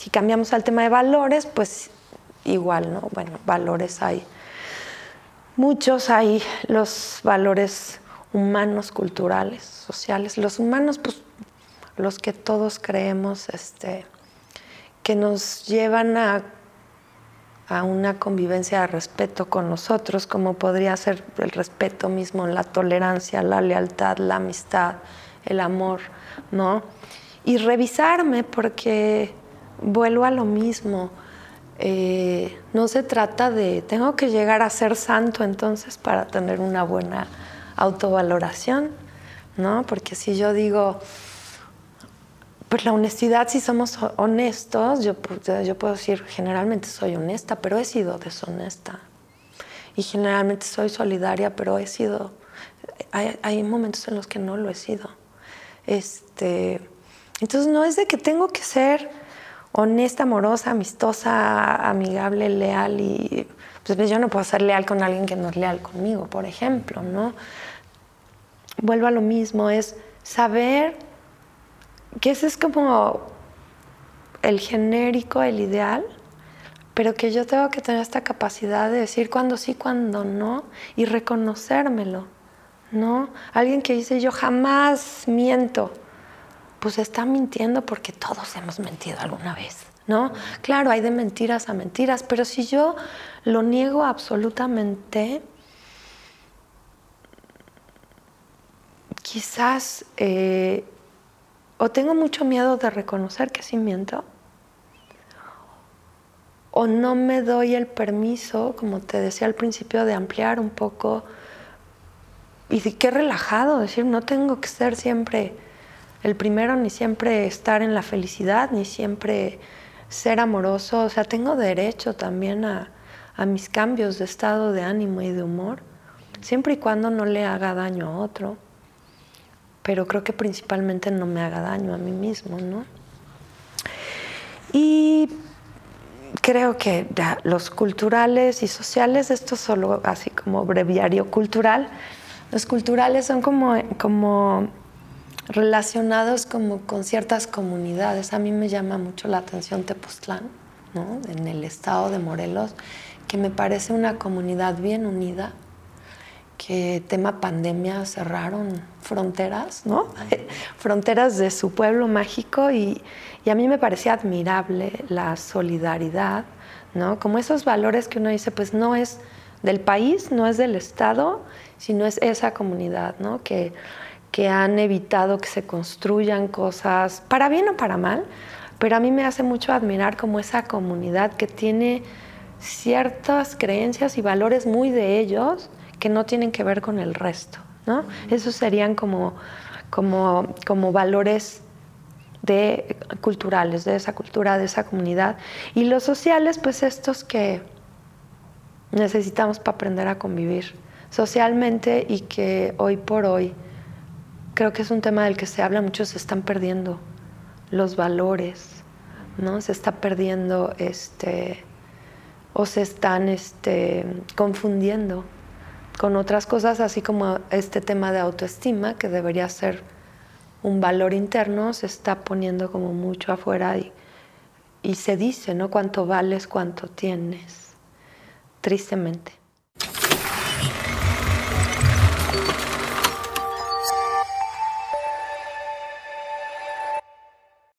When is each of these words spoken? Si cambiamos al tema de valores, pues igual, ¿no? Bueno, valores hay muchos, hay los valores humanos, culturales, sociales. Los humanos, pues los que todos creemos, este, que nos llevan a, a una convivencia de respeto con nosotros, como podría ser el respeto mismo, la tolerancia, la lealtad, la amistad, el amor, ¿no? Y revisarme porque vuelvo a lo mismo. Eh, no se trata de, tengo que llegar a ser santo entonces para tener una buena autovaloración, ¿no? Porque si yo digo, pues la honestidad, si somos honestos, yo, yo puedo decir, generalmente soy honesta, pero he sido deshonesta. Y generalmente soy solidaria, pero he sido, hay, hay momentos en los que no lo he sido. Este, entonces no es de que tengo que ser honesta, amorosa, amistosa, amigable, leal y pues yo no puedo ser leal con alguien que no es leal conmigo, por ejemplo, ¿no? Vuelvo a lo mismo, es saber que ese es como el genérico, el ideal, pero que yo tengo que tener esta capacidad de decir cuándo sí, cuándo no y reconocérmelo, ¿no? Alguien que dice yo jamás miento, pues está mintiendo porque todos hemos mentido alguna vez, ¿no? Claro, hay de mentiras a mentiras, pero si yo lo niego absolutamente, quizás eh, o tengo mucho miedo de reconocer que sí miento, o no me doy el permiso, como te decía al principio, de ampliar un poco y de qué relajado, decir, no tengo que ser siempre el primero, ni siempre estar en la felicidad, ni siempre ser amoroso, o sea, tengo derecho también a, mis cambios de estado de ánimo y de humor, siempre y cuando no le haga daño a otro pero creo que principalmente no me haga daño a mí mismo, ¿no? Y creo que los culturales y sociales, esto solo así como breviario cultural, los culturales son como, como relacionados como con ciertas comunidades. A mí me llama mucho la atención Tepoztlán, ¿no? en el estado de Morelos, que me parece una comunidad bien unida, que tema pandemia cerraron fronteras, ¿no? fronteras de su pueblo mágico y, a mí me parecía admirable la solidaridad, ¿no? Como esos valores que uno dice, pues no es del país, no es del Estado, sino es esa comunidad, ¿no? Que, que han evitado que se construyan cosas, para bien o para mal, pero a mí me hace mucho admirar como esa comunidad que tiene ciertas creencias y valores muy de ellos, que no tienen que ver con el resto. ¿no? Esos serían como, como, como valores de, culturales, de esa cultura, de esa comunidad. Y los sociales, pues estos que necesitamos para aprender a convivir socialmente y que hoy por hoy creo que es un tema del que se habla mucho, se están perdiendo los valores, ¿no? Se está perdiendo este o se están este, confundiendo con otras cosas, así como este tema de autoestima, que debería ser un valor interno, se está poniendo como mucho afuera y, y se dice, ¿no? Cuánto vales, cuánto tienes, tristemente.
Si 0.00 0.08
cambiamos 0.08 0.54
al 0.54 0.64
tema 0.64 0.80
de 0.80 0.88
valores, 0.88 1.44
pues 1.44 1.90
igual, 2.46 2.90
¿no? 2.90 3.10
Bueno, 3.12 3.32
valores 3.44 4.00
hay 4.00 4.24
muchos, 5.56 6.08
hay 6.08 6.42
los 6.68 7.20
valores 7.22 8.00
humanos, 8.32 8.92
culturales, 8.92 9.62
sociales. 9.62 10.38
Los 10.38 10.58
humanos, 10.58 10.98
pues 10.98 11.22
los 11.98 12.18
que 12.18 12.32
todos 12.32 12.78
creemos, 12.78 13.50
este, 13.50 14.06
que 15.02 15.16
nos 15.16 15.66
llevan 15.66 16.16
a, 16.16 16.44
a 17.68 17.82
una 17.82 18.18
convivencia 18.18 18.80
de 18.80 18.86
respeto 18.86 19.50
con 19.50 19.68
nosotros, 19.68 20.26
como 20.26 20.54
podría 20.54 20.96
ser 20.96 21.22
el 21.36 21.50
respeto 21.50 22.08
mismo, 22.08 22.46
la 22.46 22.64
tolerancia, 22.64 23.42
la 23.42 23.60
lealtad, 23.60 24.16
la 24.16 24.36
amistad, 24.36 24.94
el 25.44 25.60
amor, 25.60 26.00
¿no? 26.52 26.84
Y 27.44 27.58
revisarme 27.58 28.44
porque 28.44 29.38
vuelvo 29.80 30.24
a 30.24 30.30
lo 30.30 30.44
mismo. 30.44 31.10
Eh, 31.78 32.58
no 32.74 32.88
se 32.88 33.02
trata 33.02 33.50
de, 33.50 33.82
tengo 33.82 34.14
que 34.14 34.30
llegar 34.30 34.60
a 34.62 34.68
ser 34.68 34.96
santo 34.96 35.44
entonces 35.44 35.96
para 35.96 36.26
tener 36.26 36.60
una 36.60 36.82
buena 36.82 37.26
autovaloración, 37.76 38.90
¿no? 39.56 39.84
Porque 39.86 40.14
si 40.14 40.36
yo 40.36 40.52
digo, 40.52 41.00
pues 42.68 42.84
la 42.84 42.92
honestidad, 42.92 43.48
si 43.48 43.60
somos 43.60 43.98
honestos, 44.16 45.02
yo, 45.02 45.16
yo 45.64 45.78
puedo 45.78 45.94
decir, 45.94 46.22
generalmente 46.26 46.86
soy 46.86 47.16
honesta, 47.16 47.56
pero 47.56 47.78
he 47.78 47.84
sido 47.84 48.18
deshonesta. 48.18 49.00
Y 49.96 50.02
generalmente 50.02 50.66
soy 50.66 50.88
solidaria, 50.90 51.56
pero 51.56 51.78
he 51.78 51.86
sido, 51.86 52.30
hay, 53.10 53.38
hay 53.42 53.62
momentos 53.62 54.06
en 54.08 54.14
los 54.14 54.26
que 54.26 54.38
no 54.38 54.56
lo 54.56 54.68
he 54.68 54.74
sido. 54.74 55.08
Este, 55.86 56.80
entonces 57.40 57.72
no 57.72 57.84
es 57.84 57.96
de 57.96 58.06
que 58.06 58.18
tengo 58.18 58.48
que 58.48 58.62
ser 58.62 59.10
honesta, 59.72 60.24
amorosa, 60.24 60.70
amistosa, 60.72 61.88
amigable, 61.88 62.48
leal 62.48 63.00
y 63.00 63.46
pues 63.84 64.10
yo 64.10 64.18
no 64.18 64.28
puedo 64.28 64.44
ser 64.44 64.62
leal 64.62 64.86
con 64.86 65.02
alguien 65.02 65.26
que 65.26 65.36
no 65.36 65.48
es 65.48 65.56
leal 65.56 65.80
conmigo, 65.80 66.26
por 66.26 66.44
ejemplo, 66.44 67.02
¿no? 67.02 67.32
Vuelvo 68.80 69.06
a 69.06 69.10
lo 69.10 69.20
mismo, 69.20 69.70
es 69.70 69.96
saber 70.22 70.96
que 72.20 72.30
ese 72.30 72.46
es 72.46 72.56
como 72.56 73.20
el 74.42 74.60
genérico, 74.60 75.42
el 75.42 75.60
ideal, 75.60 76.04
pero 76.94 77.14
que 77.14 77.30
yo 77.30 77.46
tengo 77.46 77.70
que 77.70 77.80
tener 77.80 78.00
esta 78.00 78.22
capacidad 78.22 78.90
de 78.90 78.98
decir 78.98 79.30
cuándo 79.30 79.56
sí, 79.56 79.74
cuándo 79.74 80.24
no 80.24 80.64
y 80.96 81.04
reconocérmelo, 81.04 82.26
¿no? 82.90 83.30
Alguien 83.52 83.82
que 83.82 83.94
dice 83.94 84.20
yo 84.20 84.32
jamás 84.32 85.24
miento, 85.26 85.92
pues 86.80 86.98
está 86.98 87.24
mintiendo 87.24 87.84
porque 87.84 88.12
todos 88.12 88.56
hemos 88.56 88.80
mentido 88.80 89.18
alguna 89.20 89.54
vez, 89.54 89.84
¿no? 90.06 90.32
Claro, 90.62 90.90
hay 90.90 91.00
de 91.00 91.10
mentiras 91.10 91.68
a 91.68 91.74
mentiras, 91.74 92.22
pero 92.22 92.44
si 92.44 92.66
yo 92.66 92.96
lo 93.44 93.62
niego 93.62 94.04
absolutamente, 94.04 95.42
quizás 99.22 100.06
eh, 100.16 100.84
o 101.78 101.90
tengo 101.90 102.14
mucho 102.14 102.44
miedo 102.44 102.76
de 102.76 102.90
reconocer 102.90 103.52
que 103.52 103.62
sí 103.62 103.76
miento, 103.76 104.24
o 106.72 106.86
no 106.86 107.14
me 107.14 107.42
doy 107.42 107.74
el 107.74 107.86
permiso, 107.86 108.74
como 108.76 109.00
te 109.00 109.20
decía 109.20 109.46
al 109.46 109.54
principio, 109.54 110.04
de 110.04 110.14
ampliar 110.14 110.60
un 110.60 110.70
poco 110.70 111.24
y 112.68 112.80
de 112.80 112.96
qué 112.96 113.10
relajado, 113.10 113.80
decir, 113.80 114.04
no 114.04 114.22
tengo 114.22 114.60
que 114.60 114.68
ser 114.68 114.94
siempre 114.94 115.52
el 116.22 116.36
primero, 116.36 116.76
ni 116.76 116.90
siempre 116.90 117.46
estar 117.46 117.82
en 117.82 117.94
la 117.94 118.02
felicidad, 118.02 118.70
ni 118.70 118.84
siempre 118.84 119.58
ser 120.08 120.40
amoroso, 120.40 121.04
o 121.04 121.08
sea, 121.08 121.24
tengo 121.24 121.56
derecho 121.56 122.14
también 122.14 122.64
a, 122.64 122.92
mis 123.46 123.70
cambios 123.70 124.18
de 124.18 124.26
estado 124.26 124.72
de 124.72 124.82
ánimo 124.82 125.22
y 125.22 125.30
de 125.30 125.42
humor, 125.42 125.78
siempre 126.42 126.74
y 126.74 126.76
cuando 126.76 127.08
no 127.08 127.24
le 127.24 127.46
haga 127.46 127.72
daño 127.72 128.08
a 128.08 128.18
otro 128.18 128.58
pero 129.82 130.06
creo 130.06 130.22
que 130.22 130.32
principalmente 130.32 131.10
no 131.10 131.26
me 131.26 131.40
haga 131.40 131.60
daño 131.60 131.94
a 131.94 131.98
mí 131.98 132.12
mismo, 132.12 132.58
¿no? 132.58 132.84
Y 134.72 135.28
creo 136.42 136.76
que 136.76 137.08
los 137.42 137.70
culturales 137.70 138.62
y 138.62 138.68
sociales, 138.68 139.30
esto 139.30 139.56
solo 139.56 140.00
así 140.04 140.30
como 140.30 140.64
breviario 140.64 141.30
cultural, 141.30 141.88
los 142.52 142.66
culturales 142.66 143.26
son 143.26 143.42
como, 143.42 143.74
como 143.98 144.68
relacionados 145.50 146.46
como 146.46 146.82
con 146.82 147.04
ciertas 147.04 147.46
comunidades. 147.46 148.32
A 148.32 148.38
mí 148.38 148.52
me 148.52 148.68
llama 148.68 148.98
mucho 148.98 149.28
la 149.28 149.38
atención 149.38 149.82
Tepoztlán, 149.82 150.48
¿no? 150.94 151.20
en 151.28 151.46
el 151.48 151.64
estado 151.64 152.10
de 152.10 152.18
Morelos, 152.18 152.74
que 153.26 153.36
me 153.36 153.50
parece 153.50 153.92
una 153.92 154.16
comunidad 154.16 154.78
bien 154.78 155.06
unida, 155.06 155.52
que 156.56 157.02
tema 157.08 157.40
pandemia 157.40 158.04
cerraron 158.04 158.82
fronteras, 159.00 159.86
¿no? 159.86 160.06
fronteras 160.76 161.38
de 161.38 161.50
su 161.50 161.72
pueblo 161.72 162.06
mágico 162.06 162.70
y, 162.70 163.00
a 163.50 163.54
mí 163.54 163.66
me 163.66 163.78
parecía 163.78 164.12
admirable 164.12 164.92
la 165.08 165.36
solidaridad, 165.36 166.44
¿no? 166.94 167.18
Como 167.18 167.38
esos 167.38 167.64
valores 167.64 168.06
que 168.08 168.18
uno 168.18 168.28
dice, 168.28 168.50
pues 168.50 168.74
no 168.74 168.94
es 168.94 169.18
del 169.62 169.80
país, 169.80 170.30
no 170.30 170.46
es 170.46 170.58
del 170.58 170.76
Estado, 170.76 171.40
sino 171.78 172.04
es 172.04 172.18
esa 172.18 172.52
comunidad, 172.52 173.14
¿no? 173.18 173.42
Que, 173.42 173.72
que 174.30 174.48
han 174.48 174.78
evitado 174.78 175.38
que 175.38 175.48
se 175.48 175.66
construyan 175.66 176.48
cosas, 176.48 177.22
para 177.28 177.48
bien 177.48 177.68
o 177.68 177.76
para 177.76 177.96
mal, 177.96 178.24
pero 178.78 178.96
a 178.96 179.00
mí 179.00 179.10
me 179.10 179.24
hace 179.24 179.42
mucho 179.42 179.72
admirar 179.72 180.16
como 180.16 180.38
esa 180.38 180.64
comunidad 180.64 181.32
que 181.32 181.46
tiene 181.46 182.02
ciertas 182.60 183.56
creencias 183.56 184.18
y 184.18 184.22
valores 184.22 184.66
muy 184.66 184.90
de 184.90 185.18
ellos, 185.18 185.70
que 185.98 186.08
no 186.08 186.24
tienen 186.24 186.52
que 186.52 186.64
ver 186.64 186.80
con 186.80 186.98
el 186.98 187.14
resto. 187.14 187.58
¿no? 187.86 188.04
Esos 188.30 188.54
serían 188.54 188.94
como, 188.94 189.34
como, 189.90 190.54
como 190.66 190.92
valores 190.92 191.62
de, 192.42 192.96
culturales, 193.20 193.84
de 193.84 193.96
esa 193.96 194.14
cultura, 194.14 194.58
de 194.58 194.64
esa 194.64 194.84
comunidad. 194.84 195.36
Y 195.74 195.84
los 195.84 196.02
sociales, 196.02 196.58
pues 196.58 196.82
estos 196.82 197.24
que 197.24 197.62
necesitamos 198.92 199.58
para 199.58 199.74
aprender 199.74 200.08
a 200.08 200.18
convivir 200.18 200.74
socialmente 201.10 202.06
y 202.08 202.20
que 202.20 202.74
hoy 202.78 202.96
por 202.96 203.24
hoy 203.24 203.54
creo 204.60 204.74
que 204.74 204.82
es 204.82 204.90
un 204.90 205.00
tema 205.00 205.24
del 205.24 205.38
que 205.38 205.46
se 205.46 205.62
habla 205.62 205.80
mucho, 205.80 206.04
se 206.04 206.18
están 206.18 206.42
perdiendo 206.42 207.00
los 207.70 207.96
valores, 207.96 208.82
¿no? 209.38 209.62
Se 209.62 209.72
está 209.72 210.02
perdiendo 210.02 210.74
este 210.76 211.64
o 212.52 212.66
se 212.66 212.82
están 212.82 213.30
este, 213.30 214.04
confundiendo 214.36 215.24
con 215.98 216.14
otras 216.14 216.44
cosas, 216.44 216.80
así 216.80 217.00
como 217.00 217.38
este 217.50 217.80
tema 217.80 218.12
de 218.12 218.18
autoestima, 218.18 218.98
que 218.98 219.08
debería 219.08 219.48
ser 219.48 219.82
un 220.62 220.82
valor 220.82 221.14
interno, 221.14 221.72
se 221.72 221.86
está 221.86 222.22
poniendo 222.22 222.70
como 222.70 222.92
mucho 222.92 223.32
afuera 223.32 223.78
y, 223.78 223.94
y 224.82 224.96
se 224.96 225.16
dice, 225.16 225.54
¿no? 225.54 225.70
Cuánto 225.70 226.04
vales, 226.04 226.46
cuánto 226.46 226.86
tienes, 226.86 227.72
tristemente. 228.60 229.39